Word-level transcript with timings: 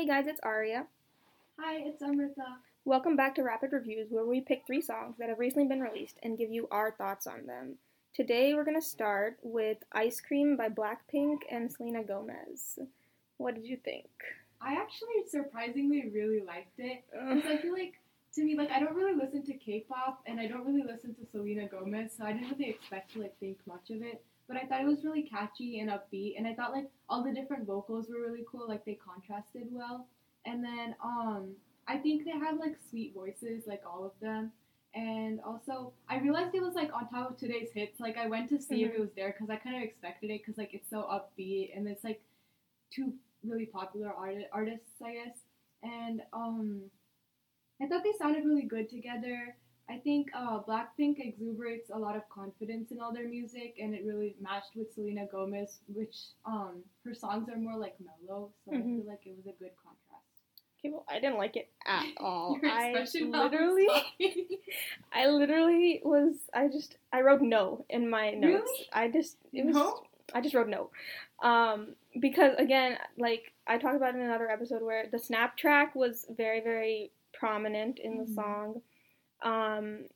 Hey 0.00 0.06
guys, 0.06 0.26
it's 0.26 0.40
Aria. 0.42 0.86
Hi, 1.58 1.76
it's 1.84 2.00
Amrita. 2.00 2.56
Welcome 2.86 3.16
back 3.16 3.34
to 3.34 3.42
Rapid 3.42 3.74
Reviews, 3.74 4.06
where 4.08 4.24
we 4.24 4.40
pick 4.40 4.62
three 4.66 4.80
songs 4.80 5.16
that 5.18 5.28
have 5.28 5.38
recently 5.38 5.68
been 5.68 5.82
released 5.82 6.16
and 6.22 6.38
give 6.38 6.50
you 6.50 6.68
our 6.70 6.90
thoughts 6.90 7.26
on 7.26 7.44
them. 7.44 7.74
Today 8.14 8.54
we're 8.54 8.64
going 8.64 8.80
to 8.80 8.86
start 8.86 9.36
with 9.42 9.76
Ice 9.92 10.18
Cream 10.18 10.56
by 10.56 10.70
Blackpink 10.70 11.40
and 11.50 11.70
Selena 11.70 12.02
Gomez. 12.02 12.78
What 13.36 13.54
did 13.54 13.66
you 13.66 13.76
think? 13.76 14.08
I 14.62 14.72
actually 14.72 15.28
surprisingly 15.28 16.10
really 16.14 16.40
liked 16.46 16.78
it 16.78 17.04
because 17.12 17.44
I 17.44 17.58
feel 17.58 17.74
like 17.74 18.00
to 18.36 18.42
me 18.42 18.56
like 18.56 18.70
I 18.70 18.80
don't 18.80 18.94
really 18.94 19.20
listen 19.20 19.44
to 19.44 19.52
K-pop 19.52 20.22
and 20.24 20.40
I 20.40 20.46
don't 20.46 20.64
really 20.64 20.82
listen 20.82 21.14
to 21.16 21.26
Selena 21.30 21.68
Gomez, 21.68 22.12
so 22.16 22.24
I 22.24 22.32
didn't 22.32 22.52
really 22.52 22.70
expect 22.70 23.12
to 23.12 23.20
like 23.20 23.38
think 23.38 23.58
much 23.66 23.90
of 23.90 24.00
it. 24.00 24.24
But 24.50 24.60
I 24.60 24.66
thought 24.66 24.80
it 24.80 24.86
was 24.88 25.04
really 25.04 25.22
catchy 25.22 25.78
and 25.78 25.88
upbeat, 25.90 26.34
and 26.36 26.44
I 26.44 26.54
thought 26.54 26.72
like 26.72 26.90
all 27.08 27.22
the 27.22 27.32
different 27.32 27.68
vocals 27.68 28.08
were 28.08 28.20
really 28.20 28.44
cool, 28.50 28.66
like 28.66 28.84
they 28.84 28.94
contrasted 28.94 29.68
well. 29.70 30.08
And 30.44 30.64
then 30.64 30.96
um, 31.04 31.50
I 31.86 31.98
think 31.98 32.24
they 32.24 32.32
have 32.32 32.58
like 32.58 32.76
sweet 32.90 33.14
voices, 33.14 33.68
like 33.68 33.82
all 33.86 34.04
of 34.04 34.10
them. 34.20 34.50
And 34.92 35.40
also, 35.42 35.92
I 36.08 36.18
realized 36.18 36.52
it 36.56 36.62
was 36.62 36.74
like 36.74 36.92
on 36.92 37.08
top 37.08 37.30
of 37.30 37.36
today's 37.36 37.68
hits. 37.72 38.00
Like 38.00 38.18
I 38.18 38.26
went 38.26 38.48
to 38.48 38.60
see 38.60 38.82
if 38.82 38.90
Mhm. 38.90 38.94
it 38.96 39.00
was 39.00 39.12
there 39.14 39.30
because 39.30 39.50
I 39.50 39.56
kind 39.56 39.76
of 39.76 39.82
expected 39.84 40.30
it 40.30 40.40
because 40.40 40.58
like 40.58 40.74
it's 40.74 40.90
so 40.90 41.02
upbeat 41.02 41.70
and 41.76 41.86
it's 41.86 42.02
like 42.02 42.20
two 42.90 43.14
really 43.44 43.66
popular 43.66 44.12
art- 44.12 44.48
artists, 44.52 45.00
I 45.00 45.12
guess. 45.14 45.36
And 45.84 46.22
um, 46.32 46.90
I 47.80 47.86
thought 47.86 48.02
they 48.02 48.12
sounded 48.18 48.44
really 48.44 48.62
good 48.64 48.90
together. 48.90 49.56
I 49.90 49.98
think 49.98 50.28
uh, 50.34 50.60
Blackpink 50.62 51.18
exuberates 51.18 51.90
a 51.92 51.98
lot 51.98 52.14
of 52.16 52.28
confidence 52.28 52.92
in 52.92 53.00
all 53.00 53.12
their 53.12 53.28
music, 53.28 53.74
and 53.80 53.94
it 53.94 54.04
really 54.04 54.36
matched 54.40 54.76
with 54.76 54.92
Selena 54.94 55.26
Gomez, 55.26 55.80
which 55.92 56.16
um, 56.44 56.82
her 57.04 57.12
songs 57.14 57.48
are 57.48 57.56
more 57.56 57.76
like 57.76 57.96
mellow, 58.00 58.50
so 58.64 58.72
I 58.72 58.76
Mhm. 58.76 58.96
feel 59.02 59.06
like 59.08 59.26
it 59.26 59.36
was 59.36 59.46
a 59.46 59.58
good 59.58 59.72
contrast. 59.82 60.44
Okay, 60.78 60.90
well, 60.90 61.04
I 61.08 61.18
didn't 61.18 61.38
like 61.38 61.56
it 61.56 61.70
at 61.86 62.06
all. 62.18 62.58
I 62.62 63.04
literally. 63.20 63.88
I 65.12 65.26
literally 65.26 66.00
was. 66.04 66.36
I 66.54 66.68
just, 66.68 66.96
I 67.12 67.22
wrote 67.22 67.42
no 67.42 67.84
in 67.90 68.08
my 68.08 68.30
notes. 68.30 68.52
Really? 68.70 68.88
I 68.92 69.08
just, 69.08 69.36
it 69.52 69.66
was. 69.66 69.74
No? 69.74 70.04
I 70.32 70.40
just 70.40 70.54
wrote 70.54 70.68
no, 70.68 70.90
um, 71.42 71.96
because 72.20 72.54
again, 72.56 72.96
like 73.18 73.52
I 73.66 73.78
talked 73.78 73.96
about 73.96 74.14
in 74.14 74.20
another 74.20 74.48
episode 74.48 74.80
where 74.80 75.06
the 75.10 75.18
snap 75.18 75.56
track 75.56 75.96
was 75.96 76.24
very, 76.36 76.60
very 76.60 77.10
prominent 77.32 77.98
in 77.98 78.16
the 78.16 78.24
Mhm. 78.24 78.34
song. 78.36 78.82
Um, 79.42 80.06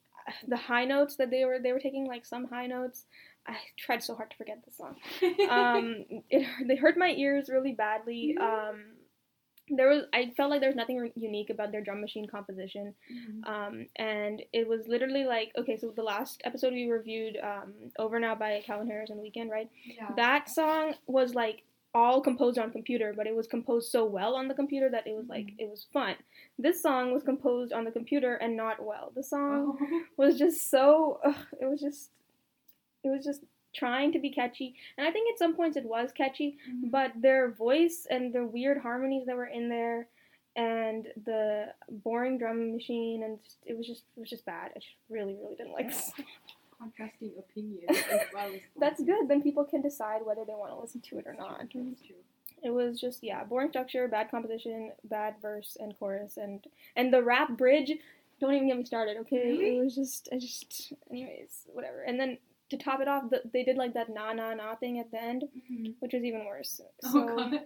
the 0.49 0.57
high 0.57 0.85
notes 0.85 1.17
that 1.17 1.31
they 1.31 1.45
were 1.45 1.59
they 1.59 1.73
were 1.73 1.81
taking 1.81 2.07
like 2.07 2.25
some 2.25 2.47
high 2.47 2.67
notes. 2.67 3.05
I 3.47 3.57
tried 3.79 4.03
so 4.03 4.15
hard 4.15 4.31
to 4.31 4.37
forget 4.37 4.63
the 4.65 4.73
song. 4.73 4.97
Um, 5.51 6.05
it 6.31 6.47
they 6.67 6.77
hurt 6.77 6.97
my 6.97 7.11
ears 7.11 7.51
really 7.51 7.73
badly. 7.73 8.37
Um, 8.41 8.85
there 9.69 9.89
was 9.89 10.05
I 10.15 10.33
felt 10.37 10.51
like 10.51 10.61
there 10.61 10.69
was 10.71 10.77
nothing 10.77 11.11
unique 11.15 11.51
about 11.51 11.73
their 11.73 11.81
drum 11.83 12.01
machine 12.01 12.27
composition. 12.27 12.95
Mhm. 13.13 13.49
Um, 13.49 13.87
and 13.97 14.43
it 14.53 14.69
was 14.69 14.89
literally 14.89 15.25
like 15.25 15.53
okay, 15.59 15.77
so 15.77 15.91
the 15.91 16.03
last 16.03 16.41
episode 16.45 16.73
we 16.73 16.91
reviewed, 16.91 17.37
um, 17.43 17.73
"Over 17.99 18.19
Now" 18.19 18.35
by 18.35 18.63
Calvin 18.65 18.87
Harris 18.89 19.11
and 19.11 19.21
Weeknd, 19.21 19.51
right? 19.51 19.71
yeah. 19.85 20.11
That 20.17 20.49
song 20.49 20.95
was 21.07 21.35
like 21.35 21.65
all 21.95 22.21
composed 22.21 22.59
on 22.59 22.71
computer, 22.73 23.13
but 23.17 23.27
it 23.27 23.35
was 23.37 23.47
composed 23.47 23.91
so 23.91 24.05
well 24.05 24.35
on 24.35 24.49
the 24.49 24.55
computer 24.55 24.89
that 24.91 25.07
it 25.07 25.15
was 25.15 25.29
like 25.29 25.47
Mhm. 25.47 25.55
it 25.61 25.71
was 25.71 25.85
fun. 25.93 26.17
This 26.59 26.83
song 26.83 27.13
was 27.13 27.23
composed 27.23 27.73
on 27.73 27.85
the 27.85 27.93
computer 27.93 28.35
and 28.35 28.57
not 28.57 28.83
well. 28.85 29.13
The 29.15 29.23
song 29.23 29.79
Oh. 29.81 30.03
was 30.17 30.37
just 30.39 30.69
so 30.71 31.21
ugh, 31.25 31.47
it 31.61 31.67
was 31.67 31.81
just 31.81 32.11
it 33.05 33.11
was 33.11 33.25
just 33.25 33.43
trying 33.75 34.13
to 34.13 34.19
be 34.19 34.31
catchy, 34.31 34.75
and 34.97 35.07
I 35.07 35.11
think 35.11 35.31
at 35.31 35.39
some 35.39 35.55
points 35.55 35.77
it 35.77 35.85
was 35.85 36.11
catchy, 36.13 36.59
Mhm. 36.69 36.91
but 36.91 37.13
their 37.21 37.51
voice 37.51 38.07
and 38.11 38.33
the 38.33 38.45
weird 38.47 38.79
harmonies 38.79 39.27
that 39.27 39.37
were 39.37 39.47
in 39.47 39.69
there 39.69 40.09
and 40.57 41.13
the 41.25 41.75
boring 41.89 42.39
drum 42.39 42.73
machine 42.73 43.25
and 43.25 43.43
just, 43.43 43.59
it 43.67 43.77
was 43.77 43.87
just 43.87 44.05
it 44.17 44.21
was 44.21 44.31
just 44.31 44.45
bad. 44.45 44.71
I 44.75 44.79
just 44.79 44.95
really 45.09 45.35
really 45.35 45.55
didn't 45.57 45.73
like. 45.73 45.93
song. 45.93 46.25
Contrasting 46.79 47.33
opinions 47.39 47.85
as 48.11 48.21
well 48.33 48.49
as 48.55 48.61
That's 48.79 49.03
good. 49.03 49.29
Then 49.29 49.43
people 49.43 49.65
can 49.65 49.83
decide 49.83 50.21
whether 50.25 50.45
they 50.45 50.55
want 50.55 50.73
to 50.73 50.79
listen 50.81 51.01
to 51.03 51.19
it 51.19 51.27
or 51.27 51.35
not. 51.35 51.71
True. 51.71 51.95
It 52.63 52.71
was 52.71 52.99
just 53.01 53.23
yeah, 53.23 53.45
boring 53.45 53.69
structure, 53.71 54.09
bad 54.09 54.31
composition, 54.31 54.93
bad 55.05 55.35
verse 55.43 55.77
and 55.79 55.97
chorus, 55.99 56.37
and 56.39 56.65
and 56.97 57.13
the 57.13 57.23
rap 57.23 57.57
bridge. 57.59 57.93
Don't 58.41 58.55
even 58.55 58.69
get 58.69 58.77
me 58.79 58.85
started, 58.85 59.17
okay? 59.19 59.37
Really? 59.53 59.77
It 59.79 59.85
was 59.85 59.95
just 59.95 60.29
I 60.33 60.39
just 60.39 60.93
anyways 61.11 61.67
whatever. 61.73 62.03
And 62.03 62.19
then 62.19 62.39
to 62.71 62.79
top 62.79 63.01
it 63.01 63.09
off, 63.09 63.29
the, 63.31 63.43
they 63.53 63.63
did 63.65 63.77
like 63.77 63.93
that 63.95 64.09
na 64.09 64.33
na 64.33 64.55
na 64.55 64.75
thing 64.77 64.99
at 64.99 65.11
the 65.11 65.23
end, 65.23 65.45
Mhm. 65.71 65.95
which 66.01 66.15
was 66.15 66.25
even 66.25 66.45
worse. 66.47 66.81
Oh 67.05 67.11
So 67.13 67.27
god. 67.37 67.61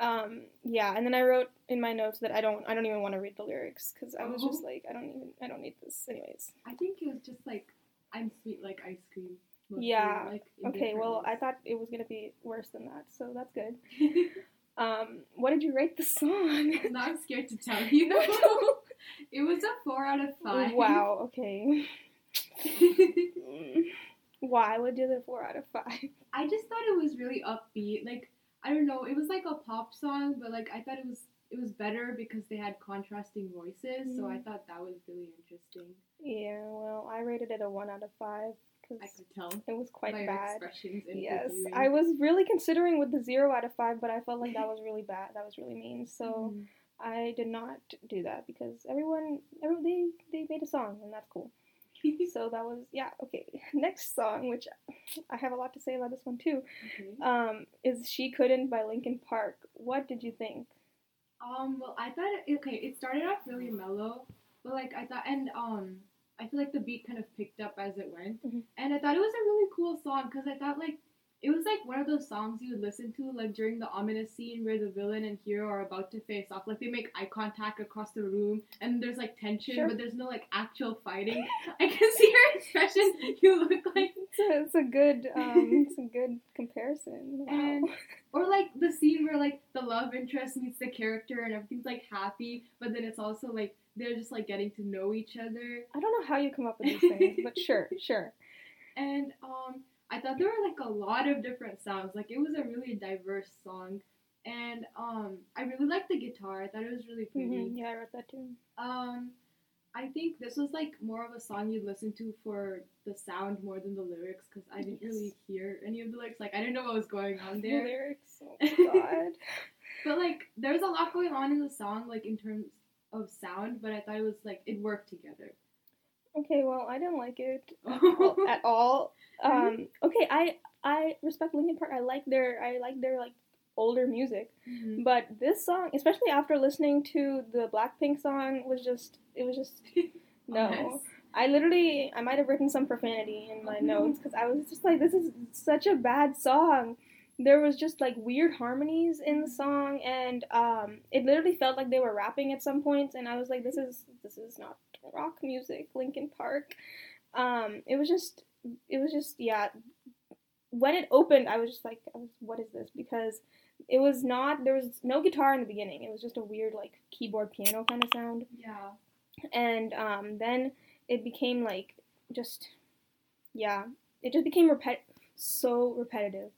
um 0.00 0.42
yeah, 0.64 0.94
and 0.96 1.04
then 1.04 1.14
I 1.14 1.22
wrote 1.22 1.50
in 1.68 1.80
my 1.80 1.92
notes 1.92 2.20
that 2.20 2.32
I 2.32 2.40
don't 2.40 2.64
I 2.68 2.74
don't 2.74 2.86
even 2.86 3.02
want 3.02 3.14
to 3.14 3.20
read 3.20 3.36
the 3.36 3.42
lyrics 3.42 3.92
because 3.92 4.14
I 4.14 4.24
was 4.26 4.42
Oh. 4.44 4.48
just 4.48 4.62
like 4.62 4.84
I 4.88 4.92
don't 4.92 5.04
even 5.04 5.28
I 5.42 5.48
don't 5.48 5.60
need 5.60 5.74
this 5.82 6.06
anyways. 6.08 6.52
I 6.66 6.74
think 6.74 7.02
it 7.02 7.08
was 7.08 7.20
just 7.24 7.44
like 7.46 7.73
I'm 8.14 8.30
sweet 8.42 8.60
like 8.62 8.80
ice 8.86 9.02
cream. 9.12 9.36
Yeah. 9.76 10.26
Like, 10.30 10.44
Okay, 10.66 10.94
well 10.94 11.22
I 11.26 11.36
thought 11.36 11.56
it 11.64 11.74
was 11.78 11.88
gonna 11.90 12.04
be 12.04 12.32
worse 12.42 12.68
than 12.68 12.84
that, 12.86 13.04
so 13.08 13.32
that's 13.34 13.52
good. 13.52 13.76
Um, 14.76 15.20
what 15.36 15.50
did 15.50 15.62
you 15.62 15.72
rate 15.72 15.96
the 15.96 16.02
song? 16.02 16.74
I'm 16.96 17.16
scared 17.22 17.48
to 17.50 17.56
tell 17.56 17.80
you. 17.92 18.10
it 19.30 19.42
was 19.42 19.62
a 19.62 19.68
four 19.84 20.04
out 20.04 20.18
of 20.18 20.30
five. 20.42 20.72
Wow. 20.72 21.30
Okay. 21.30 21.86
Why 24.40 24.78
would 24.78 24.98
you 24.98 25.04
give 25.04 25.10
it 25.16 25.22
four 25.24 25.44
out 25.44 25.56
of 25.56 25.64
five? 25.72 26.08
I 26.32 26.48
just 26.48 26.66
thought 26.68 26.82
it 26.88 27.00
was 27.02 27.16
really 27.18 27.42
upbeat. 27.46 28.04
Like 28.04 28.30
I 28.64 28.70
don't 28.74 28.86
know, 28.86 29.04
it 29.04 29.16
was 29.16 29.28
like 29.28 29.44
a 29.48 29.54
pop 29.54 29.94
song, 29.94 30.36
but 30.40 30.50
like 30.50 30.68
I 30.74 30.80
thought 30.80 30.98
it 30.98 31.06
was 31.06 31.20
it 31.54 31.60
was 31.60 31.72
better 31.72 32.14
because 32.16 32.44
they 32.48 32.56
had 32.56 32.78
contrasting 32.80 33.48
voices. 33.54 34.16
So 34.16 34.26
I 34.28 34.38
Mhm. 34.38 34.44
thought 34.44 34.66
that 34.66 34.80
was 34.80 34.96
really 35.08 35.30
interesting. 35.38 35.94
Yeah. 36.18 36.60
Well, 36.64 37.08
I 37.10 37.20
rated 37.20 37.50
it 37.50 37.60
a 37.60 37.70
one 37.70 37.88
out 37.90 38.02
of 38.02 38.10
five 38.18 38.54
I 38.54 38.86
because 38.96 39.12
could 39.16 39.30
tell 39.30 39.50
it 39.66 39.72
was 39.72 39.88
quite 39.90 40.14
bad. 40.26 40.60
Yes. 41.06 41.52
I 41.72 41.88
was 41.88 42.18
really 42.20 42.44
considering 42.44 42.98
with 42.98 43.12
the 43.12 43.22
zero 43.22 43.50
out 43.52 43.64
of 43.64 43.74
five, 43.74 44.00
but 44.00 44.10
I 44.10 44.20
felt 44.20 44.40
like 44.40 44.52
that 44.54 44.66
was 44.68 44.82
really 44.82 45.02
bad. 45.02 45.30
That 45.34 45.44
was 45.46 45.56
really 45.56 45.74
mean. 45.74 46.06
So 46.06 46.50
Mhm. 46.52 46.66
I 47.00 47.32
did 47.36 47.46
not 47.48 47.80
do 48.08 48.22
that 48.24 48.46
because 48.46 48.84
everyone, 48.86 49.40
every, 49.62 49.82
they 49.82 50.10
they 50.32 50.46
made 50.50 50.62
a 50.62 50.66
song 50.66 51.00
and 51.02 51.12
that's 51.12 51.28
cool. 51.28 51.50
So 52.34 52.50
that 52.50 52.64
was 52.66 52.84
yeah 52.92 53.10
okay. 53.22 53.46
Next 53.72 54.14
song, 54.14 54.48
which 54.48 54.68
I 55.30 55.36
have 55.38 55.52
a 55.52 55.56
lot 55.56 55.72
to 55.74 55.80
say 55.80 55.94
about 55.94 56.10
this 56.10 56.26
one 56.26 56.36
too, 56.36 56.62
um, 57.22 57.66
is 57.82 58.06
"She 58.10 58.30
Couldn't" 58.30 58.68
by 58.68 58.82
Linkin 58.84 59.18
Park. 59.20 59.56
What 59.72 60.06
did 60.06 60.22
you 60.22 60.32
think? 60.32 60.68
Um, 61.40 61.78
well, 61.80 61.94
I 61.98 62.10
thought 62.10 62.32
it, 62.46 62.54
okay, 62.56 62.76
it 62.76 62.96
started 62.96 63.22
off 63.24 63.38
really 63.46 63.70
mellow, 63.70 64.26
but 64.64 64.72
like 64.74 64.92
I 64.94 65.06
thought, 65.06 65.24
and 65.26 65.50
um, 65.56 65.96
I 66.40 66.46
feel 66.48 66.58
like 66.58 66.72
the 66.72 66.80
beat 66.80 67.06
kind 67.06 67.18
of 67.18 67.24
picked 67.36 67.60
up 67.60 67.74
as 67.78 67.96
it 67.98 68.08
went, 68.12 68.42
Mhm. 68.42 68.62
and 68.78 68.94
I 68.94 68.98
thought 68.98 69.16
it 69.16 69.20
was 69.20 69.34
a 69.34 69.44
really 69.44 69.70
cool 69.74 69.96
song 70.02 70.24
because 70.30 70.46
I 70.48 70.56
thought 70.58 70.78
like 70.78 70.98
it 71.44 71.50
was 71.54 71.64
like 71.66 71.84
one 71.84 72.00
of 72.00 72.06
those 72.06 72.26
songs 72.26 72.60
you 72.62 72.72
would 72.72 72.80
listen 72.82 73.12
to 73.18 73.30
like 73.32 73.52
during 73.54 73.78
the 73.78 73.88
ominous 73.90 74.30
scene 74.34 74.64
where 74.64 74.78
the 74.78 74.90
villain 74.90 75.24
and 75.24 75.38
hero 75.44 75.68
are 75.68 75.82
about 75.82 76.10
to 76.12 76.20
face 76.22 76.46
off, 76.50 76.62
like 76.66 76.80
they 76.80 76.88
make 76.88 77.10
eye 77.14 77.28
contact 77.30 77.78
across 77.80 78.12
the 78.12 78.22
room, 78.22 78.62
and 78.80 79.02
there's 79.02 79.18
like 79.18 79.38
tension, 79.38 79.74
Sure. 79.74 79.88
but 79.88 79.98
there's 79.98 80.14
no 80.14 80.26
like 80.26 80.44
actual 80.52 80.98
fighting. 81.04 81.46
I 81.80 81.86
can 81.88 82.10
see 82.16 82.32
your 82.36 82.46
expression. 82.56 83.12
You 83.42 83.60
look 83.68 83.84
like 83.94 84.14
It's 84.36 84.40
a, 84.40 84.62
it's 84.64 84.74
a 84.74 84.82
good 84.82 85.28
um, 85.36 85.86
it's 85.86 85.98
a 85.98 86.08
good 86.18 86.40
comparison. 86.56 87.20
Wow. 87.46 87.54
And- 87.54 87.88
Or 88.32 88.48
like 88.48 88.68
the 88.80 88.90
scene 88.90 89.24
where 89.24 89.38
like 89.38 89.60
the 89.74 89.80
love 89.82 90.12
interest 90.14 90.56
meets 90.56 90.78
the 90.80 90.88
character 90.88 91.42
and 91.44 91.52
everything's 91.54 91.84
like 91.86 92.02
happy, 92.10 92.64
but 92.80 92.92
then 92.92 93.04
it's 93.04 93.20
also 93.20 93.46
like 93.52 93.76
they're 93.96 94.16
just 94.16 94.32
like 94.32 94.48
getting 94.48 94.72
to 94.72 94.82
know 94.84 95.14
each 95.14 95.36
other. 95.36 95.84
I 95.94 96.00
don't 96.00 96.12
know 96.20 96.26
how 96.26 96.38
you 96.38 96.50
come 96.52 96.66
up 96.66 96.80
with 96.80 96.88
these 97.00 97.12
things, 97.18 97.38
but 97.44 97.56
sure, 97.56 97.88
sure. 98.00 98.32
And 98.96 99.32
um 99.42 99.82
I 100.14 100.20
thought 100.20 100.38
there 100.38 100.48
were 100.48 100.68
like 100.68 100.80
a 100.80 100.90
lot 100.90 101.28
of 101.28 101.42
different 101.42 101.82
sounds. 101.82 102.14
Like 102.14 102.30
it 102.30 102.38
was 102.38 102.54
a 102.56 102.62
really 102.64 102.94
diverse 102.94 103.50
song. 103.62 104.00
And 104.46 104.84
um 104.96 105.38
I 105.56 105.62
really 105.62 105.86
liked 105.86 106.08
the 106.08 106.18
guitar. 106.18 106.62
I 106.62 106.68
thought 106.68 106.82
it 106.82 106.92
was 106.92 107.06
really 107.08 107.24
pretty. 107.26 107.48
hmm 107.48 107.76
Yeah, 107.76 107.88
I 107.90 107.94
wrote 107.96 108.12
that 108.12 108.28
too. 108.28 108.48
Um 108.78 109.30
I 109.96 110.08
think 110.08 110.38
this 110.40 110.56
was 110.56 110.70
like 110.72 110.92
more 111.00 111.24
of 111.24 111.32
a 111.34 111.40
song 111.40 111.70
you'd 111.70 111.84
listen 111.84 112.12
to 112.14 112.34
for 112.42 112.82
the 113.06 113.14
sound 113.14 113.62
more 113.62 113.78
than 113.78 113.94
the 113.94 114.02
lyrics 114.02 114.46
because 114.48 114.68
I 114.72 114.78
didn't 114.82 114.98
Yes. 115.00 115.12
really 115.12 115.34
hear 115.46 115.78
any 115.86 116.00
of 116.00 116.10
the 116.10 116.18
lyrics. 116.18 116.40
Like 116.40 116.54
I 116.54 116.58
didn't 116.58 116.74
know 116.74 116.84
what 116.84 116.94
was 116.94 117.06
going 117.06 117.38
on 117.40 117.60
The 117.60 117.70
there. 117.70 117.84
lyrics. 117.84 118.42
Oh 118.42 118.56
god. 118.92 119.32
But 120.04 120.18
like, 120.18 120.40
there's 120.58 120.82
a 120.82 120.86
lot 120.86 121.12
going 121.14 121.32
on 121.32 121.52
in 121.52 121.60
the 121.60 121.70
song, 121.70 122.08
like 122.08 122.26
in 122.26 122.36
terms 122.36 122.66
of 123.12 123.30
sound. 123.30 123.80
But 123.80 123.92
I 123.92 124.00
thought 124.00 124.16
it 124.16 124.22
was 124.22 124.34
like 124.44 124.62
it 124.66 124.80
worked 124.80 125.08
together. 125.08 125.52
Okay, 126.36 126.62
well, 126.64 126.86
I 126.88 126.98
didn't 126.98 127.18
like 127.18 127.38
it 127.38 127.72
at 128.48 128.60
all. 128.64 129.14
Um, 129.42 129.88
okay, 130.02 130.26
I 130.30 130.56
I 130.82 131.16
respect 131.22 131.54
Linkin 131.54 131.76
Park. 131.76 131.92
I 131.94 132.00
like 132.00 132.24
their 132.26 132.62
I 132.62 132.78
like 132.78 133.00
their 133.00 133.18
like 133.18 133.32
older 133.76 134.06
music, 134.06 134.50
Mhm. 134.68 135.04
but 135.04 135.26
this 135.40 135.64
song, 135.64 135.90
especially 135.94 136.30
after 136.30 136.56
listening 136.58 137.02
to 137.14 137.42
the 137.52 137.68
Blackpink 137.72 138.20
song, 138.20 138.64
was 138.66 138.84
just 138.84 139.18
it 139.34 139.44
was 139.44 139.56
just 139.56 139.82
no. 140.48 140.70
Yes. 140.70 141.00
I 141.36 141.48
literally, 141.48 142.12
I 142.14 142.20
might 142.22 142.38
have 142.38 142.46
written 142.46 142.70
some 142.70 142.86
profanity 142.86 143.50
in 143.50 143.64
my 143.64 143.80
notes 143.80 144.18
because 144.18 144.34
I 144.34 144.46
was 144.46 144.68
just 144.70 144.84
like, 144.84 145.00
this 145.00 145.12
is 145.12 145.32
such 145.50 145.84
a 145.88 145.96
bad 145.96 146.36
song. 146.36 146.96
There 147.38 147.60
was 147.60 147.76
just 147.76 148.00
like 148.00 148.14
weird 148.16 148.54
harmonies 148.54 149.20
in 149.24 149.40
the 149.40 149.48
song 149.50 150.00
and 150.04 150.44
um 150.50 150.98
it 151.10 151.24
literally 151.24 151.56
felt 151.56 151.76
like 151.76 151.90
they 151.90 151.98
were 152.00 152.14
rapping 152.14 152.52
at 152.52 152.62
some 152.62 152.82
points 152.82 153.14
and 153.14 153.28
I 153.28 153.36
was 153.36 153.48
like 153.48 153.64
this 153.64 153.76
is 153.76 154.04
this 154.22 154.38
is 154.38 154.58
not 154.58 154.76
rock 155.12 155.36
music 155.42 155.88
Linkin 155.94 156.30
Park. 156.36 156.74
Um 157.34 157.82
it 157.86 157.96
was 157.96 158.08
just 158.08 158.44
it 158.88 158.98
was 158.98 159.12
just 159.12 159.34
yeah. 159.38 159.68
When 160.70 160.94
it 160.94 161.08
opened 161.10 161.48
I 161.48 161.58
was 161.58 161.70
just 161.70 161.84
like 161.84 162.00
I 162.14 162.18
was, 162.18 162.28
what 162.40 162.60
is 162.60 162.70
this? 162.72 162.90
Because 162.96 163.40
it 163.88 163.98
was 163.98 164.22
not 164.24 164.64
there 164.64 164.74
was 164.74 165.00
no 165.02 165.22
guitar 165.22 165.54
in 165.54 165.60
the 165.60 165.66
beginning. 165.66 166.02
It 166.04 166.10
was 166.12 166.20
just 166.22 166.36
a 166.36 166.42
weird 166.44 166.74
like 166.74 167.00
keyboard 167.10 167.52
piano 167.52 167.84
kind 167.84 168.02
of 168.04 168.10
sound. 168.12 168.46
Yeah. 168.58 168.90
and 169.52 169.92
um, 169.94 170.38
then 170.38 170.72
it 171.08 171.24
became 171.24 171.64
like 171.64 171.94
just 172.32 172.68
yeah. 173.52 173.84
It 174.22 174.32
just 174.32 174.44
became 174.44 174.70
repet- 174.70 174.98
so 175.36 175.92
repetitive 175.98 176.50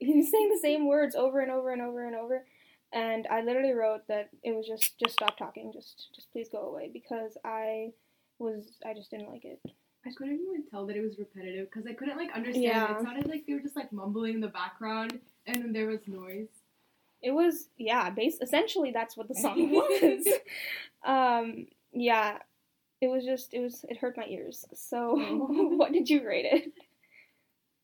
he 0.00 0.16
was 0.16 0.30
saying 0.30 0.48
the 0.50 0.58
same 0.60 0.86
words 0.88 1.14
over 1.14 1.40
and 1.40 1.50
over 1.50 1.72
and 1.72 1.82
over 1.82 2.04
and 2.06 2.16
over. 2.16 2.44
And 2.92 3.26
i 3.28 3.40
literally 3.42 3.72
wrote 3.72 4.08
that 4.08 4.30
it 4.42 4.52
was 4.52 4.66
just 4.66 4.98
just 4.98 5.14
stop 5.14 5.36
talking. 5.38 5.72
Just 5.72 6.08
just 6.14 6.32
please 6.32 6.48
go 6.50 6.62
away 6.68 6.90
because 6.92 7.38
i 7.44 7.92
was 8.38 8.64
i 8.84 8.92
just 8.94 9.10
didn't 9.10 9.30
like 9.30 9.44
it. 9.44 9.60
I 10.06 10.10
couldn't 10.16 10.40
even 10.40 10.64
tell 10.70 10.86
that 10.86 10.96
it 10.96 11.02
was 11.02 11.18
repetitive 11.18 11.68
because 11.70 11.86
I 11.86 11.92
couldn't 11.92 12.16
like 12.16 12.32
understand. 12.34 12.64
Yeah. 12.64 12.98
It 12.98 13.02
sounded 13.04 13.26
like 13.28 13.44
they 13.46 13.52
were 13.52 13.60
just 13.60 13.76
like 13.76 13.92
mumbling 13.92 14.34
in 14.36 14.40
the 14.40 14.48
background, 14.48 15.20
and 15.46 15.62
then 15.62 15.72
there 15.72 15.86
was 15.88 16.00
noise. 16.08 16.48
it 17.22 17.32
was 17.32 17.68
yeah 17.76 18.08
base 18.10 18.38
essentially 18.40 18.90
that's 18.92 19.14
what 19.16 19.28
the 19.28 19.34
song 19.44 19.70
was. 19.70 20.26
Um 21.04 21.66
yeah. 21.92 22.38
It 23.02 23.08
was 23.08 23.24
just 23.24 23.52
it 23.54 23.60
was 23.60 23.84
it 23.88 23.98
hurt 23.98 24.16
my 24.16 24.26
ears. 24.26 24.64
So 24.74 25.16
what 25.76 25.92
did 25.92 26.08
you 26.10 26.26
rate 26.26 26.46
it 26.50 26.72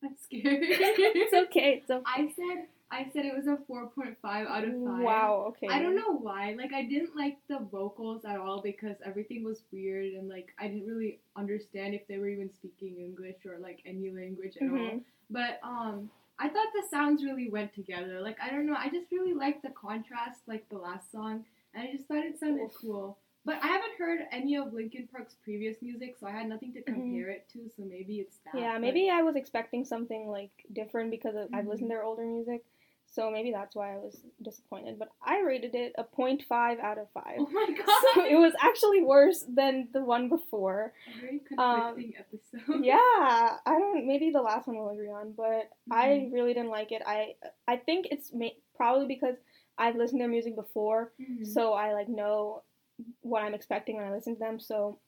I'm 0.04 0.16
scared. 0.22 0.58
it's 0.62 1.34
okay 1.34 1.80
it's 1.82 1.90
okay 1.90 2.04
I 2.06 2.32
said 2.36 2.66
I 2.88 3.08
said 3.12 3.24
it 3.24 3.34
was 3.34 3.48
a 3.48 3.58
4.5 3.68 4.16
out 4.24 4.62
of 4.62 4.70
5. 4.70 5.02
Wow, 5.02 5.46
okay. 5.48 5.66
I 5.68 5.82
don't 5.82 5.96
know 5.96 6.12
why. 6.12 6.54
Like 6.56 6.72
I 6.72 6.82
didn't 6.84 7.16
like 7.16 7.36
the 7.48 7.58
vocals 7.58 8.24
at 8.24 8.38
all 8.38 8.62
because 8.62 8.94
everything 9.04 9.42
was 9.42 9.62
weird 9.72 10.14
and 10.14 10.28
like 10.28 10.54
I 10.60 10.68
didn't 10.68 10.86
really 10.86 11.18
understand 11.34 11.94
if 11.94 12.06
they 12.06 12.18
were 12.18 12.28
even 12.28 12.52
speaking 12.52 12.96
English 12.98 13.44
or 13.44 13.58
like 13.58 13.80
any 13.84 14.10
language 14.10 14.56
at 14.60 14.68
all. 14.68 14.76
Mhm. 14.76 15.02
But 15.30 15.58
um 15.64 16.10
I 16.38 16.48
thought 16.48 16.68
the 16.74 16.86
sounds 16.88 17.24
really 17.24 17.50
went 17.50 17.74
together. 17.74 18.20
Like 18.20 18.36
I 18.40 18.50
don't 18.50 18.66
know, 18.66 18.76
I 18.78 18.88
just 18.88 19.10
really 19.10 19.34
liked 19.34 19.62
the 19.62 19.70
contrast 19.70 20.40
like 20.46 20.68
the 20.68 20.78
last 20.78 21.10
song 21.10 21.44
and 21.74 21.88
I 21.88 21.92
just 21.92 22.06
thought 22.06 22.24
it 22.24 22.38
sounded 22.38 22.66
Oof. 22.66 22.74
cool. 22.80 23.18
But 23.46 23.62
I 23.62 23.68
haven't 23.68 23.94
heard 23.96 24.20
any 24.32 24.56
of 24.56 24.72
Linkin 24.74 25.08
Park's 25.10 25.36
previous 25.44 25.80
music, 25.80 26.16
so 26.18 26.26
I 26.26 26.32
had 26.32 26.48
nothing 26.48 26.72
to 26.72 26.80
Mhm. 26.82 26.84
compare 26.94 27.28
it 27.28 27.48
to, 27.50 27.70
so 27.76 27.84
maybe 27.84 28.18
it's 28.18 28.38
that. 28.38 28.56
Yeah, 28.58 28.76
maybe 28.78 29.08
I 29.08 29.22
was 29.22 29.36
expecting 29.36 29.84
something 29.84 30.28
like 30.28 30.50
different 30.72 31.12
because 31.12 31.36
of, 31.36 31.48
I've 31.54 31.68
listened 31.68 31.86
Mhm. 31.86 31.94
to 31.94 31.96
their 31.96 32.04
older 32.04 32.24
music. 32.26 32.64
So 33.08 33.30
maybe 33.30 33.52
that's 33.52 33.76
why 33.76 33.94
I 33.94 33.98
was 33.98 34.20
disappointed. 34.42 34.98
But 34.98 35.10
I 35.22 35.40
rated 35.42 35.76
it 35.76 35.94
a 35.96 36.02
0.5 36.02 36.80
out 36.80 36.98
of 36.98 37.08
5. 37.10 37.38
Oh 37.38 37.48
my 37.50 37.66
god. 37.70 37.86
So 38.14 38.24
it 38.26 38.34
was 38.34 38.52
actually 38.60 39.04
worse 39.04 39.44
than 39.44 39.88
the 39.92 40.02
one 40.02 40.28
before. 40.28 40.92
A 41.06 41.20
very 41.20 41.40
Um, 41.56 42.12
episode. 42.18 42.84
Yeah, 42.84 42.96
I 43.64 43.78
don't. 43.78 44.06
Maybe 44.08 44.30
the 44.30 44.42
last 44.42 44.66
one 44.66 44.76
we'll 44.76 44.90
agree 44.90 45.08
on, 45.08 45.32
but 45.32 45.70
I 45.88 46.08
Mhm. 46.08 46.32
really 46.32 46.52
didn't 46.52 46.70
like 46.70 46.90
it. 46.90 47.02
I 47.06 47.36
I 47.68 47.76
think 47.76 48.08
it's 48.10 48.32
ma- 48.32 48.58
probably 48.74 49.06
because 49.06 49.36
I've 49.78 49.94
listened 49.94 50.18
to 50.18 50.22
their 50.24 50.28
music 50.28 50.56
before, 50.56 51.12
Mhm. 51.20 51.46
so 51.46 51.74
I 51.74 51.92
like 51.92 52.08
know 52.08 52.64
what 53.20 53.42
I'm 53.42 53.54
expecting 53.54 53.96
when 53.96 54.06
I 54.06 54.12
listen 54.12 54.34
to 54.34 54.38
them. 54.38 54.60
So 54.60 54.98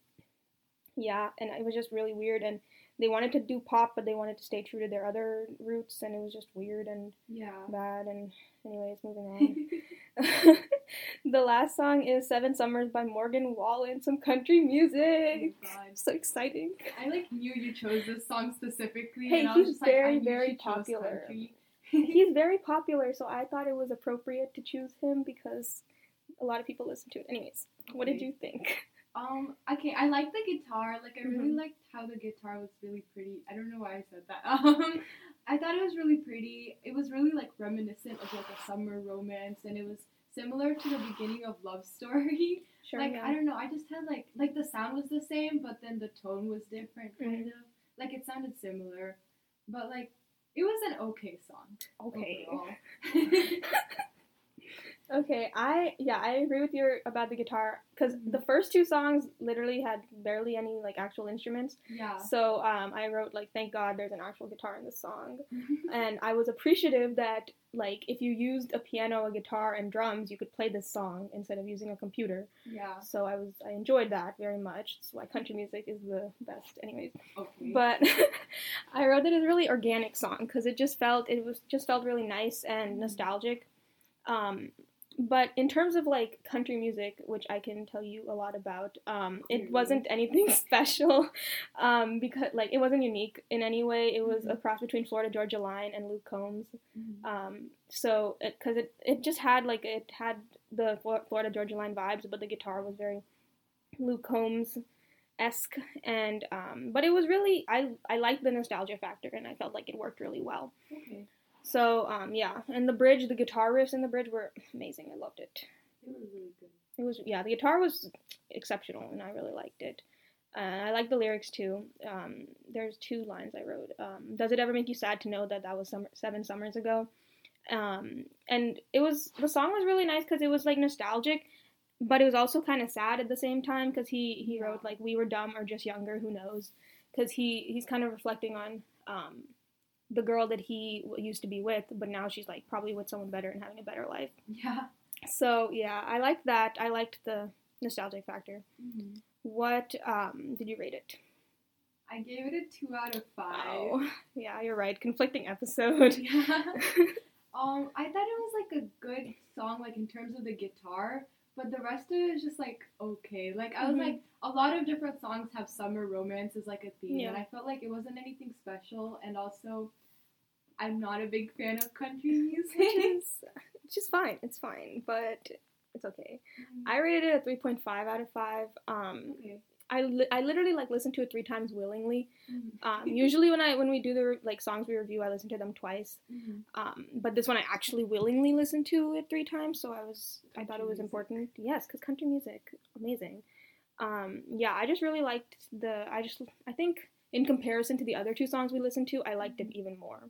yeah, 0.96 1.31
and 1.38 1.50
it 1.50 1.64
was 1.64 1.75
just 1.75 1.93
really 1.93 2.12
weird. 2.12 2.43
And 2.43 2.61
they 3.00 3.08
wanted 3.08 3.32
to 3.32 3.40
do 3.40 3.61
pop, 3.61 3.93
but 3.94 4.05
they 4.05 4.14
wanted 4.14 4.38
to 4.38 4.44
stay 4.44 4.62
true 4.62 4.81
to 4.81 4.88
their 4.88 5.06
other 5.06 5.46
roots, 5.61 6.02
and 6.02 6.14
it 6.14 6.19
was 6.19 6.32
just 6.32 6.49
weird 6.55 6.88
and 6.88 7.12
yeah. 7.29 7.52
bad. 7.69 8.06
And 8.06 8.32
anyways, 8.67 8.99
moving 9.05 9.25
on. 9.25 9.69
the 11.25 11.40
last 11.40 11.76
song 11.76 12.02
is 12.02 12.26
Seven 12.26 12.55
Summers 12.56 12.88
by 12.88 13.05
Morgan 13.05 13.55
Wallen, 13.56 14.02
some 14.02 14.19
country 14.19 14.61
Oh 14.61 14.67
music. 14.67 15.55
God. 15.62 15.90
So 15.94 16.12
exciting. 16.12 16.73
I 17.00 17.08
like 17.08 17.31
knew 17.31 17.52
you 17.55 17.73
chose 17.73 18.05
this 18.06 18.26
song 18.26 18.52
specifically. 18.56 19.29
Hey, 19.29 19.40
and 19.40 19.49
I 19.49 19.56
was 19.56 19.67
he's 19.67 19.75
just 19.75 19.82
like, 19.82 19.93
very, 19.93 20.19
very 20.19 20.55
popular. 20.56 21.23
He's 21.90 22.35
very 22.35 22.58
popular, 22.58 23.14
so 23.14 23.26
I 23.26 23.46
thought 23.46 23.67
it 23.67 23.75
was 23.75 23.90
appropriate 23.90 24.52
to 24.56 24.61
choose 24.61 24.90
him 25.00 25.23
because 25.23 25.85
a 26.40 26.44
lot 26.44 26.61
of 26.61 26.67
people 26.67 26.87
listen 26.87 27.11
to 27.12 27.19
it. 27.20 27.26
Anyways, 27.29 27.67
what 27.93 28.06
did 28.06 28.20
you 28.20 28.32
think? 28.40 28.76
Um. 29.14 29.56
Okay. 29.73 29.94
I 29.99 30.08
like 30.08 30.31
the 30.32 30.43
guitar. 30.46 30.99
Like 31.02 31.17
I 31.19 31.26
really 31.29 31.50
Mhm. 31.52 31.56
liked 31.56 31.81
how 31.93 32.06
the 32.06 32.17
guitar 32.17 32.58
was 32.61 32.70
really 32.82 33.05
pretty. 33.14 33.38
I 33.50 33.55
don't 33.56 33.70
know 33.70 33.79
why 33.81 33.94
I 33.96 34.05
said 34.11 34.23
that. 34.29 34.43
Um. 34.46 35.02
I 35.50 35.56
thought 35.56 35.75
it 35.75 35.82
was 35.82 35.96
really 35.96 36.19
pretty. 36.19 36.76
It 36.85 36.94
was 36.94 37.11
really 37.11 37.32
like 37.32 37.50
reminiscent 37.58 38.20
of 38.23 38.32
like 38.35 38.44
a 38.50 38.67
summer 38.67 39.00
romance, 39.00 39.61
and 39.64 39.76
it 39.79 39.87
was 39.88 39.99
similar 40.35 40.75
to 40.75 40.88
the 40.90 40.99
beginning 40.99 41.44
of 41.46 41.56
Love 41.64 41.85
Story. 41.85 42.62
Sure. 42.88 43.00
like 43.00 43.12
yeah. 43.12 43.26
I 43.26 43.35
don't 43.35 43.44
know. 43.44 43.55
I 43.55 43.69
just 43.69 43.85
had 43.90 44.05
like 44.08 44.26
like 44.37 44.55
the 44.55 44.64
sound 44.64 44.96
was 44.96 45.08
the 45.11 45.20
same, 45.20 45.61
but 45.62 45.79
then 45.82 45.99
the 45.99 46.08
tone 46.23 46.49
was 46.49 46.62
different, 46.70 47.19
kind 47.19 47.44
Mhm. 47.46 47.49
of. 47.49 47.64
Like 47.99 48.14
it 48.14 48.25
sounded 48.25 48.58
similar, 48.61 49.19
but 49.69 49.88
like 49.90 50.11
it 50.55 50.62
was 50.64 50.81
an 50.93 50.99
okay 51.08 51.38
song. 51.46 51.76
okay. 52.06 52.46
Okay, 55.11 55.51
I 55.57 55.95
yeah, 55.99 56.19
I 56.23 56.33
agree 56.45 56.61
with 56.61 56.75
you 56.75 56.99
about 57.07 57.31
the 57.31 57.37
guitar 57.37 57.83
because 57.95 58.15
Mhm. 58.17 58.31
the 58.33 58.41
first 58.43 58.73
two 58.73 58.85
songs 58.85 59.27
literally 59.41 59.81
had 59.81 60.03
barely 60.13 60.55
any 60.57 60.81
like 60.83 60.99
actual 60.99 61.29
instruments. 61.29 61.79
yeah. 61.89 62.19
So 62.19 62.63
um, 62.63 62.93
I 62.93 63.09
wrote 63.09 63.33
like, 63.33 63.51
thank 63.55 63.73
God 63.73 63.97
there's 63.97 64.13
an 64.13 64.21
actual 64.21 64.49
guitar 64.49 64.77
in 64.79 64.85
this 64.85 64.99
song, 65.01 65.39
and 65.93 66.19
I 66.21 66.35
was 66.35 66.49
appreciative 66.49 67.17
that 67.17 67.51
like 67.73 68.05
if 68.07 68.21
you 68.21 68.33
used 68.33 68.75
a 68.75 68.79
piano, 68.79 69.25
a 69.27 69.31
guitar, 69.33 69.75
and 69.75 69.91
drums, 69.91 70.31
you 70.31 70.37
could 70.37 70.53
play 70.53 70.69
this 70.69 70.91
song 70.91 71.31
instead 71.33 71.57
of 71.59 71.67
using 71.69 71.91
a 71.91 71.97
computer. 71.97 72.47
yeah. 72.67 73.01
So 73.01 73.25
I 73.25 73.37
was 73.37 73.55
I 73.67 73.71
enjoyed 73.71 74.11
that 74.11 74.35
very 74.39 74.59
much. 74.59 74.99
That's 75.01 75.15
why 75.15 75.25
country 75.27 75.55
music 75.55 75.85
is 75.87 76.01
the 76.03 76.31
best, 76.43 76.79
anyways. 76.83 77.13
Okay. 77.37 77.71
But 77.73 78.03
I 78.93 79.07
wrote 79.07 79.25
it 79.25 79.33
as 79.33 79.43
a 79.43 79.47
really 79.47 79.71
organic 79.71 80.17
song 80.17 80.37
because 80.41 80.67
it 80.67 80.77
just 80.77 80.99
felt 80.99 81.31
it 81.31 81.43
was 81.45 81.61
just 81.69 81.87
felt 81.87 82.05
really 82.05 82.27
nice 82.27 82.65
and 82.65 82.99
nostalgic. 83.01 83.67
Um, 84.27 84.73
but 85.19 85.50
in 85.56 85.69
terms 85.69 85.97
of 85.97 86.06
like 86.06 86.38
country 86.44 86.76
music, 86.76 87.17
which 87.26 87.44
I 87.50 87.59
can 87.59 87.87
tell 87.87 88.03
you 88.03 88.23
a 88.31 88.35
lot 88.35 88.55
about, 88.55 88.99
um, 89.06 89.43
it 89.49 89.70
wasn't 89.70 90.06
anything 90.09 90.47
special 90.65 91.29
um, 91.79 92.20
because 92.20 92.50
like 92.55 92.70
it 92.73 92.79
wasn't 92.79 93.03
unique 93.03 93.43
in 93.50 93.62
any 93.62 93.82
way. 93.82 94.15
It 94.15 94.25
was 94.25 94.47
a 94.47 94.55
Mhm. 94.55 94.61
cross 94.62 94.81
between 94.81 95.05
Florida 95.06 95.31
Georgia 95.31 95.59
Line 95.59 95.93
and 95.94 96.09
Luke 96.09 96.25
Combs. 96.25 96.67
Mhm. 96.97 97.25
Um, 97.25 97.70
so 97.88 98.37
because 98.41 98.76
it, 98.76 98.95
it 99.00 99.23
just 99.23 99.38
had 99.38 99.64
like 99.66 99.85
it 99.85 100.11
had 100.16 100.37
the 100.71 100.99
Florida 101.02 101.50
Georgia 101.50 101.75
Line 101.76 101.95
vibes, 101.95 102.28
but 102.31 102.38
the 102.40 102.47
guitar 102.47 102.83
was 102.83 102.95
very 102.97 103.23
Luke 103.99 104.23
Combs 104.23 104.78
esque, 105.40 105.76
and 106.04 106.45
um, 106.52 106.90
but 106.93 107.04
it 107.04 107.11
was 107.11 107.26
really 107.26 107.64
I 107.69 107.90
I 108.09 108.19
liked 108.19 108.45
the 108.45 108.50
nostalgia 108.52 108.97
factor, 108.99 109.31
and 109.33 109.47
I 109.49 109.54
felt 109.54 109.75
like 109.75 109.88
it 109.88 109.97
worked 109.99 110.21
really 110.21 110.43
well. 110.43 110.73
okay. 110.93 111.26
So 111.69 112.07
um, 112.07 112.35
yeah, 112.35 112.63
and 112.73 112.89
the 112.89 112.95
bridge, 112.95 113.29
the 113.29 113.35
guitar 113.35 113.73
riffs 113.73 113.93
in 113.93 114.01
the 114.01 114.09
bridge 114.09 114.29
were 114.33 114.53
amazing. 114.73 115.11
I 115.13 115.19
loved 115.19 115.39
it. 115.39 115.67
It 116.07 116.17
was 116.19 116.29
really 116.35 116.53
good. 116.59 116.69
It 116.97 117.05
was 117.05 117.21
yeah, 117.27 117.43
the 117.43 117.51
guitar 117.51 117.79
was 117.79 118.11
exceptional, 118.51 119.11
and 119.13 119.23
I 119.23 119.31
really 119.33 119.53
liked 119.53 119.83
it. 119.83 120.01
And 120.57 120.89
I 120.89 120.93
like 120.93 121.11
the 121.11 121.19
lyrics 121.19 121.51
too. 121.51 121.85
Um, 122.09 122.47
there's 122.73 122.97
two 122.97 123.25
lines 123.27 123.55
I 123.55 123.69
wrote. 123.69 123.93
Um, 123.99 124.35
Does 124.35 124.51
it 124.51 124.59
ever 124.59 124.73
make 124.73 124.89
you 124.89 124.95
sad 124.95 125.21
to 125.21 125.29
know 125.29 125.47
that 125.47 125.63
that 125.63 125.77
was 125.77 125.91
summer, 125.91 126.09
seven 126.15 126.43
summers 126.43 126.75
ago? 126.75 127.07
Um, 127.71 128.25
and 128.49 128.81
it 128.95 129.01
was 129.01 129.31
the 129.39 129.47
song 129.47 129.71
was 129.73 129.85
really 129.85 130.07
nice 130.07 130.25
because 130.25 130.41
it 130.41 130.49
was 130.49 130.65
like 130.65 130.79
nostalgic, 130.79 131.45
but 132.01 132.23
it 132.23 132.25
was 132.25 132.35
also 132.35 132.63
kind 132.63 132.81
of 132.81 132.91
sad 132.91 133.21
at 133.21 133.29
the 133.29 133.37
same 133.37 133.61
time 133.61 133.91
because 133.91 134.09
he 134.09 134.43
he 134.47 134.59
wrote 134.59 134.83
like 134.83 134.99
we 135.01 135.17
were 135.17 135.27
dumb 135.27 135.55
or 135.55 135.65
just 135.65 135.85
younger, 135.85 136.19
who 136.19 136.31
knows? 136.31 136.71
Because 137.15 137.31
he 137.31 137.67
he's 137.69 137.85
kind 137.85 138.05
of 138.05 138.11
reflecting 138.11 138.57
on 138.57 138.83
um, 139.07 139.43
the 140.11 140.23
girl 140.23 140.47
that 140.49 140.61
he 140.61 141.05
used 141.17 141.43
to 141.43 141.49
be 141.49 141.61
with, 141.61 141.85
but 141.91 142.09
now 142.09 142.29
she's 142.29 142.49
like 142.49 142.65
probably 142.69 142.95
with 142.95 143.09
someone 143.09 143.31
better 143.31 143.50
and 143.50 143.62
having 143.62 143.79
a 143.79 143.83
better 143.83 144.07
life. 144.09 144.31
Yeah. 144.47 144.87
So 145.27 145.71
yeah, 145.73 146.03
I 146.07 146.19
liked 146.19 146.47
that. 146.47 146.77
I 146.81 146.88
liked 146.88 147.19
the 147.25 147.50
nostalgic 147.83 148.25
factor. 148.25 148.62
Mhm. 148.83 149.21
What 149.43 149.95
um, 150.07 150.55
did 150.57 150.69
you 150.69 150.77
rate 150.79 150.95
it? 150.95 151.17
I 152.11 152.21
gave 152.21 152.47
it 152.47 152.55
a 152.55 152.65
two 152.75 152.95
out 152.95 153.15
of 153.15 153.23
five. 153.37 153.67
Oh, 153.69 154.09
yeah, 154.35 154.61
you're 154.62 154.77
right. 154.77 154.99
Conflicting 154.99 155.47
episode. 155.47 156.17
Yeah. 156.17 156.43
um, 157.55 157.91
I 157.97 158.05
thought 158.05 158.27
it 158.27 158.41
was 158.41 158.53
like 158.55 158.83
a 158.83 158.87
good 159.00 159.35
song, 159.55 159.81
like 159.81 159.97
in 159.97 160.07
terms 160.07 160.37
of 160.38 160.45
the 160.45 160.55
guitar, 160.55 161.27
but 161.59 161.71
the 161.77 161.83
rest 161.83 162.07
of 162.11 162.17
it 162.17 162.31
is 162.37 162.43
just 162.43 162.59
like 162.59 162.81
okay. 163.00 163.53
Like 163.55 163.75
I 163.75 163.87
was 163.88 163.97
Mhm. 163.97 164.07
like, 164.07 164.21
a 164.43 164.49
lot 164.49 164.77
of 164.79 164.87
different 164.87 165.21
songs 165.21 165.50
have 165.55 165.69
summer 165.69 166.07
romance 166.07 166.57
as 166.57 166.67
like 166.67 166.85
a 166.85 166.91
theme, 167.00 167.19
Yeah. 167.21 167.29
and 167.29 167.37
I 167.37 167.45
felt 167.50 167.67
like 167.67 167.83
it 167.83 167.91
wasn't 167.91 168.17
anything 168.25 168.55
special. 168.62 169.19
And 169.25 169.37
also, 169.37 169.93
I'm 170.79 171.00
not 171.00 171.21
a 171.21 171.27
big 171.27 171.53
fan 171.59 171.77
of 171.79 171.93
country 171.95 172.31
music. 172.53 172.79
which 172.79 172.97
is 173.05 173.27
which 173.83 173.97
is 173.99 174.09
fine. 174.09 174.38
It's 174.43 174.59
fine, 174.59 175.03
but 175.07 175.41
it's 175.95 176.05
okay. 176.05 176.41
I 176.87 176.99
rated 176.99 177.25
it 177.31 177.43
a 177.43 177.50
3.5 177.50 178.07
out 178.07 178.21
of 178.21 178.31
5. 178.31 178.69
Um, 178.87 179.35
okay. 179.41 179.59
I, 179.90 180.02
li- 180.02 180.26
I 180.30 180.42
literally 180.42 180.75
like 180.75 180.90
listen 180.90 181.12
to 181.12 181.23
it 181.23 181.30
three 181.30 181.42
times 181.42 181.73
willingly. 181.73 182.28
Mhm. 182.52 182.73
Um, 182.83 183.09
usually 183.09 183.50
when 183.50 183.61
I 183.61 183.75
when 183.76 183.88
we 183.90 184.00
do 184.00 184.12
the 184.14 184.25
re- 184.26 184.38
like 184.42 184.61
songs 184.61 184.87
we 184.87 184.97
review, 184.97 185.23
I 185.23 185.28
listen 185.30 185.49
to 185.50 185.59
them 185.59 185.73
twice. 185.73 186.18
Mhm. 186.33 186.62
Um, 186.75 187.07
but 187.14 187.35
this 187.35 187.49
one 187.49 187.57
I 187.57 187.64
actually 187.73 188.04
willingly 188.04 188.52
listened 188.52 188.87
to 188.87 189.14
it 189.14 189.26
three 189.30 189.45
times, 189.45 189.80
so 189.80 189.92
I 189.92 190.02
was 190.04 190.40
I 190.57 190.64
thought 190.64 190.80
it 190.80 190.85
was 190.87 190.99
music. 190.99 191.04
important. 191.04 191.50
Yes, 191.57 191.87
because 191.87 192.00
country 192.00 192.26
music, 192.26 192.75
amazing. 192.99 193.42
Um, 193.99 194.42
yeah, 194.50 194.75
I 194.75 194.87
just 194.87 195.02
really 195.02 195.23
liked 195.23 195.57
the. 195.73 196.04
I 196.11 196.23
just 196.23 196.42
I 196.66 196.73
think 196.73 197.09
in 197.33 197.45
comparison 197.47 197.97
to 197.99 198.04
the 198.04 198.14
other 198.14 198.35
two 198.35 198.47
songs 198.47 198.73
we 198.73 198.80
listened 198.80 199.09
to, 199.09 199.23
I 199.25 199.35
liked 199.35 199.59
it 199.61 199.68
even 199.73 199.99
more. 199.99 200.21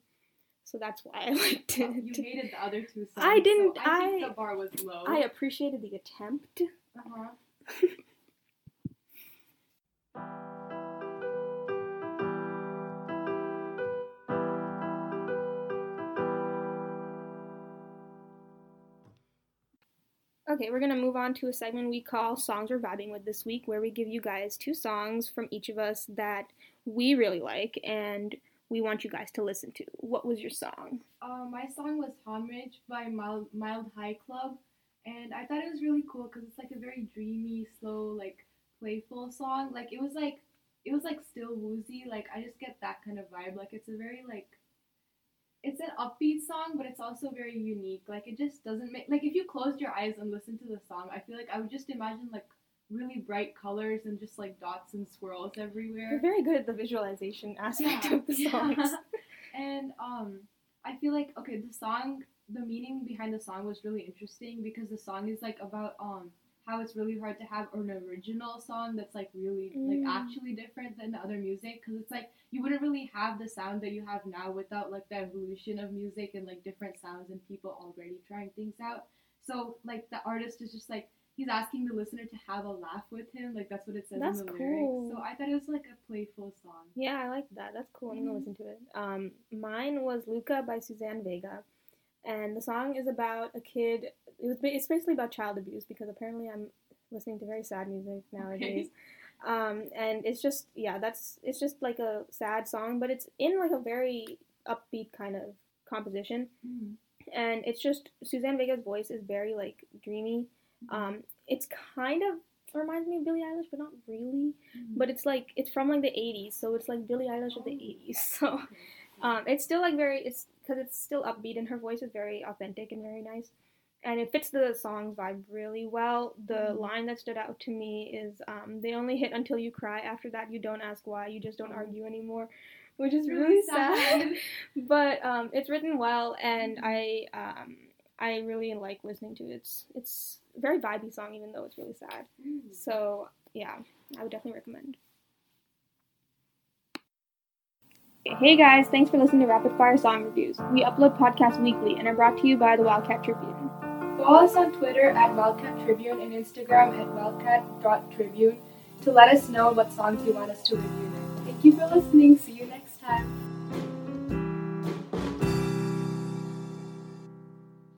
So 0.64 0.78
that's 0.78 1.04
why 1.04 1.12
I 1.26 1.30
liked 1.44 1.78
Oh, 1.80 1.90
you 1.90 2.10
it. 2.10 2.16
hated 2.16 2.50
the 2.52 2.64
other 2.64 2.82
two 2.82 3.06
songs. 3.06 3.10
I 3.16 3.40
didn't- 3.40 3.76
So 3.76 3.82
I 3.84 3.98
think 4.10 4.24
I- 4.24 4.28
the 4.28 4.34
bar 4.34 4.56
was 4.56 4.82
low. 4.82 5.04
I 5.06 5.18
appreciated 5.20 5.80
the 5.82 5.96
attempt. 5.96 6.60
uh-huh. 6.96 7.28
Okay, 20.50 20.70
we're 20.70 20.80
gonna 20.80 20.96
move 20.96 21.14
on 21.14 21.34
to 21.34 21.48
a 21.48 21.52
segment 21.52 21.90
we 21.90 22.00
call 22.00 22.34
Songs 22.34 22.70
We're 22.70 22.78
Vibing 22.78 23.12
With 23.12 23.24
this 23.24 23.44
week, 23.44 23.64
where 23.66 23.82
we 23.82 23.90
give 23.90 24.08
you 24.08 24.20
guys 24.20 24.56
two 24.56 24.72
songs 24.72 25.28
from 25.28 25.46
each 25.50 25.68
of 25.68 25.78
us 25.78 26.06
that 26.16 26.46
we 26.86 27.14
really 27.14 27.40
like 27.40 27.78
and 27.84 28.34
we 28.70 28.80
want 28.80 29.04
you 29.04 29.10
guys 29.10 29.30
to 29.32 29.42
listen 29.42 29.72
to. 29.72 29.84
What 29.98 30.26
was 30.26 30.40
your 30.40 30.50
song? 30.50 31.00
Uh, 31.20 31.44
my 31.50 31.66
song 31.76 31.98
was 31.98 32.12
Homage 32.26 32.80
by 32.88 33.08
Mild, 33.08 33.46
Mild 33.52 33.90
High 33.94 34.18
Club, 34.26 34.56
and 35.04 35.34
I 35.34 35.44
thought 35.44 35.58
it 35.58 35.70
was 35.70 35.82
really 35.82 36.04
cool 36.10 36.24
because 36.24 36.48
it's 36.48 36.58
like 36.58 36.70
a 36.74 36.78
very 36.78 37.06
dreamy, 37.14 37.66
slow, 37.78 38.16
like 38.18 38.44
playful 38.80 39.30
song. 39.30 39.72
Like 39.72 39.92
it 39.92 40.00
was 40.00 40.12
like 40.14 40.40
it 40.84 40.92
was 40.92 41.04
like 41.04 41.20
still 41.30 41.54
woozy. 41.54 42.04
Like 42.08 42.26
I 42.34 42.42
just 42.42 42.58
get 42.58 42.76
that 42.80 43.04
kind 43.04 43.18
of 43.18 43.26
vibe. 43.26 43.56
Like 43.56 43.72
it's 43.72 43.88
a 43.88 43.96
very 43.96 44.24
like 44.28 44.48
it's 45.62 45.80
an 45.80 45.88
upbeat 45.98 46.46
song, 46.46 46.74
but 46.76 46.86
it's 46.86 47.00
also 47.00 47.30
very 47.30 47.58
unique. 47.58 48.04
Like 48.08 48.26
it 48.26 48.38
just 48.38 48.64
doesn't 48.64 48.92
make 48.92 49.06
like 49.08 49.24
if 49.24 49.34
you 49.34 49.44
closed 49.44 49.80
your 49.80 49.90
eyes 49.92 50.14
and 50.20 50.30
listened 50.30 50.60
to 50.60 50.66
the 50.66 50.80
song, 50.86 51.08
I 51.12 51.20
feel 51.20 51.36
like 51.36 51.48
I 51.52 51.58
would 51.58 51.70
just 51.70 51.90
imagine 51.90 52.28
like 52.32 52.46
really 52.90 53.18
bright 53.26 53.54
colors 53.54 54.02
and 54.04 54.18
just 54.18 54.38
like 54.38 54.58
dots 54.60 54.94
and 54.94 55.06
swirls 55.08 55.52
everywhere. 55.58 56.10
You're 56.10 56.20
very 56.20 56.42
good 56.42 56.56
at 56.56 56.66
the 56.66 56.72
visualization 56.72 57.56
aspect 57.58 58.06
of 58.06 58.26
the 58.26 58.34
songs. 58.48 58.90
and 59.54 59.92
um, 59.98 60.40
I 60.84 60.96
feel 60.96 61.12
like 61.12 61.30
okay, 61.38 61.58
the 61.58 61.72
song, 61.72 62.22
the 62.48 62.60
meaning 62.60 63.04
behind 63.06 63.34
the 63.34 63.40
song 63.40 63.66
was 63.66 63.80
really 63.84 64.02
interesting 64.02 64.62
because 64.62 64.88
the 64.88 64.98
song 64.98 65.28
is 65.28 65.42
like 65.42 65.58
about 65.60 65.96
um 66.00 66.30
how 66.68 66.82
it's 66.82 66.94
really 66.96 67.18
hard 67.18 67.38
to 67.38 67.44
have 67.46 67.66
an 67.72 67.90
original 68.06 68.60
song 68.60 68.94
that's 68.94 69.14
like 69.14 69.30
really 69.34 69.72
like 69.74 70.00
Mm. 70.00 70.06
actually 70.06 70.52
different 70.52 70.98
than 70.98 71.10
the 71.12 71.18
other 71.18 71.38
music 71.38 71.80
because 71.80 71.98
it's 71.98 72.10
like 72.10 72.30
you 72.50 72.60
wouldn't 72.62 72.82
really 72.82 73.10
have 73.14 73.38
the 73.38 73.48
sound 73.48 73.80
that 73.80 73.92
you 73.92 74.04
have 74.04 74.24
now 74.26 74.50
without 74.50 74.92
like 74.92 75.08
the 75.08 75.16
evolution 75.16 75.78
of 75.78 75.92
music 75.92 76.32
and 76.34 76.46
like 76.46 76.62
different 76.62 77.00
sounds 77.00 77.30
and 77.30 77.40
people 77.48 77.70
already 77.80 78.18
trying 78.28 78.50
things 78.50 78.74
out. 78.82 79.06
So 79.46 79.78
like 79.84 80.10
the 80.10 80.20
artist 80.26 80.60
is 80.60 80.70
just 80.72 80.90
like 80.90 81.08
he's 81.38 81.48
asking 81.48 81.86
the 81.86 81.94
listener 81.94 82.24
to 82.26 82.36
have 82.46 82.66
a 82.66 82.70
laugh 82.70 83.04
with 83.10 83.32
him. 83.34 83.54
Like 83.54 83.70
that's 83.70 83.86
what 83.86 83.96
it 83.96 84.06
says 84.06 84.20
That's 84.20 84.40
in 84.40 84.46
the 84.46 84.52
cool. 84.52 84.66
lyrics. 85.06 85.16
So 85.16 85.22
I 85.22 85.34
thought 85.36 85.48
it 85.48 85.54
was 85.54 85.68
like 85.68 85.86
a 85.90 85.96
playful 86.06 86.52
song. 86.62 86.84
Yeah, 86.94 87.18
I 87.24 87.30
like 87.30 87.46
that. 87.56 87.72
That's 87.72 87.90
cool. 87.94 88.10
I'm 88.10 88.18
gonna 88.26 88.32
Mhm. 88.32 88.38
listen 88.40 88.54
to 88.56 88.68
it. 88.68 88.80
Um, 88.94 89.32
mine 89.50 90.02
was 90.02 90.26
Luka 90.26 90.62
by 90.66 90.80
Suzanne 90.80 91.24
Vega, 91.24 91.64
and 92.26 92.54
the 92.54 92.60
song 92.60 92.96
is 92.96 93.06
about 93.06 93.52
a 93.54 93.60
kid. 93.62 94.12
It 94.40 94.46
was 94.46 94.58
it's 94.62 94.86
basically 94.86 95.14
about 95.14 95.30
child 95.32 95.58
abuse 95.58 95.84
because 95.84 96.08
apparently 96.08 96.48
I'm 96.48 96.66
listening 97.10 97.38
to 97.40 97.46
very 97.46 97.62
sad 97.64 97.88
music 97.88 98.22
nowadays. 98.32 98.88
Um, 99.46 99.84
and 99.96 100.24
it's 100.26 100.42
just 100.42 100.66
yeah, 100.74 100.98
that's 100.98 101.38
it's 101.42 101.60
just 101.60 101.80
like 101.80 101.98
a 101.98 102.24
sad 102.30 102.66
song, 102.68 102.98
but 102.98 103.10
it's 103.10 103.28
in 103.38 103.58
like 103.58 103.70
a 103.72 103.78
very 103.78 104.38
upbeat 104.66 105.12
kind 105.12 105.36
of 105.36 105.42
composition, 105.88 106.48
Mhm. 106.66 106.94
and 107.32 107.64
it's 107.66 107.80
just 107.80 108.10
Suzanne 108.24 108.58
Vega's 108.58 108.82
voice 108.84 109.10
is 109.10 109.22
very 109.22 109.54
like 109.54 109.84
dreamy. 110.02 110.46
Um, 110.90 111.22
it's 111.46 111.66
kind 111.94 112.22
of 112.22 112.38
reminds 112.74 113.08
me 113.08 113.16
of 113.16 113.24
Billie 113.24 113.40
Eilish, 113.42 113.66
but 113.70 113.78
not 113.80 113.92
really. 114.06 114.52
Mhm. 114.76 114.96
But 114.96 115.08
it's 115.08 115.24
like 115.24 115.52
it's 115.56 115.70
from 115.70 115.88
like 115.88 116.02
the 116.02 116.08
'80s, 116.18 116.54
so 116.54 116.74
it's 116.74 116.88
like 116.88 117.06
Billie 117.06 117.26
Eilish 117.26 117.56
of 117.56 117.64
the 117.64 117.72
Oh. 117.72 117.74
'80s. 117.74 118.18
So 118.38 118.60
um, 119.22 119.42
it's 119.48 119.64
still 119.64 119.80
like 119.80 119.96
very 119.96 120.20
it's 120.24 120.46
because 120.60 120.78
it's 120.84 120.96
still 120.98 121.22
upbeat 121.24 121.56
and 121.58 121.68
her 121.68 121.78
voice 121.78 122.02
is 122.02 122.12
very 122.12 122.44
authentic 122.44 122.92
and 122.92 123.02
very 123.02 123.22
nice, 123.22 123.50
and 124.04 124.20
it 124.20 124.30
fits 124.32 124.50
the 124.50 124.74
song's 124.78 125.14
vibe 125.16 125.42
really 125.50 125.86
well. 125.86 126.34
The 126.46 126.54
Mhm. 126.74 126.78
line 126.80 127.06
that 127.06 127.18
stood 127.18 127.36
out 127.36 127.58
to 127.60 127.70
me 127.70 128.10
is 128.14 128.40
um, 128.48 128.80
"They 128.80 128.94
only 128.94 129.16
hit 129.16 129.32
until 129.32 129.58
you 129.58 129.70
cry. 129.72 130.00
After 130.00 130.30
that, 130.30 130.50
you 130.50 130.58
don't 130.58 130.80
ask 130.80 131.06
why. 131.06 131.26
You 131.28 131.40
just 131.40 131.58
don't 131.58 131.72
Oh. 131.72 131.76
argue 131.76 132.04
anymore," 132.06 132.48
which 132.96 133.12
is 133.12 133.26
It's 133.28 133.36
really, 133.38 133.62
sad. 133.62 134.32
but 134.76 135.24
um, 135.24 135.50
it's 135.52 135.68
written 135.68 135.98
well, 135.98 136.36
and 136.40 136.78
Mhm. 136.78 136.84
I 136.84 137.26
um, 137.60 137.76
I 138.18 138.38
really 138.40 138.74
like 138.74 139.02
listening 139.04 139.34
to 139.36 139.44
it. 139.44 139.52
It's 139.54 139.84
it's 139.94 140.38
a 140.56 140.60
very 140.60 140.78
vibey 140.80 141.12
song, 141.12 141.34
even 141.34 141.52
though 141.52 141.64
it's 141.64 141.78
really 141.78 141.94
sad. 141.94 142.26
Mm. 142.44 142.74
So 142.74 143.28
yeah, 143.54 143.78
I 144.18 144.22
would 144.22 144.30
definitely 144.32 144.58
recommend. 144.58 144.96
Hey 148.26 148.56
guys, 148.56 148.88
thanks 148.88 149.10
for 149.10 149.16
listening 149.16 149.42
to 149.42 149.46
Rapid 149.46 149.72
Fire 149.78 149.96
Song 149.96 150.24
Reviews. 150.24 150.58
We 150.72 150.84
upload 150.84 151.16
podcasts 151.16 151.60
weekly 151.62 151.96
and 151.98 152.06
are 152.06 152.14
brought 152.14 152.36
to 152.38 152.48
you 152.48 152.56
by 152.56 152.76
the 152.76 152.82
Wildcat 152.82 153.24
Tribune. 153.24 153.70
Follow 154.18 154.44
us 154.44 154.54
on 154.56 154.72
Twitter 154.72 155.10
at 155.10 155.34
Wildcat 155.34 155.78
Tribune 155.84 156.20
and 156.20 156.32
Instagram 156.32 156.98
at 156.98 157.08
wildcat.tribune 157.14 158.58
to 159.02 159.12
let 159.12 159.34
us 159.34 159.48
know 159.48 159.70
what 159.70 159.92
songs 159.92 160.26
you 160.26 160.34
want 160.34 160.50
us 160.50 160.62
to 160.64 160.76
review. 160.76 161.12
Thank 161.44 161.64
you 161.64 161.72
for 161.72 161.86
listening. 161.86 162.36
See 162.36 162.52
you 162.52 162.66
next 162.66 163.00
time. 163.00 163.37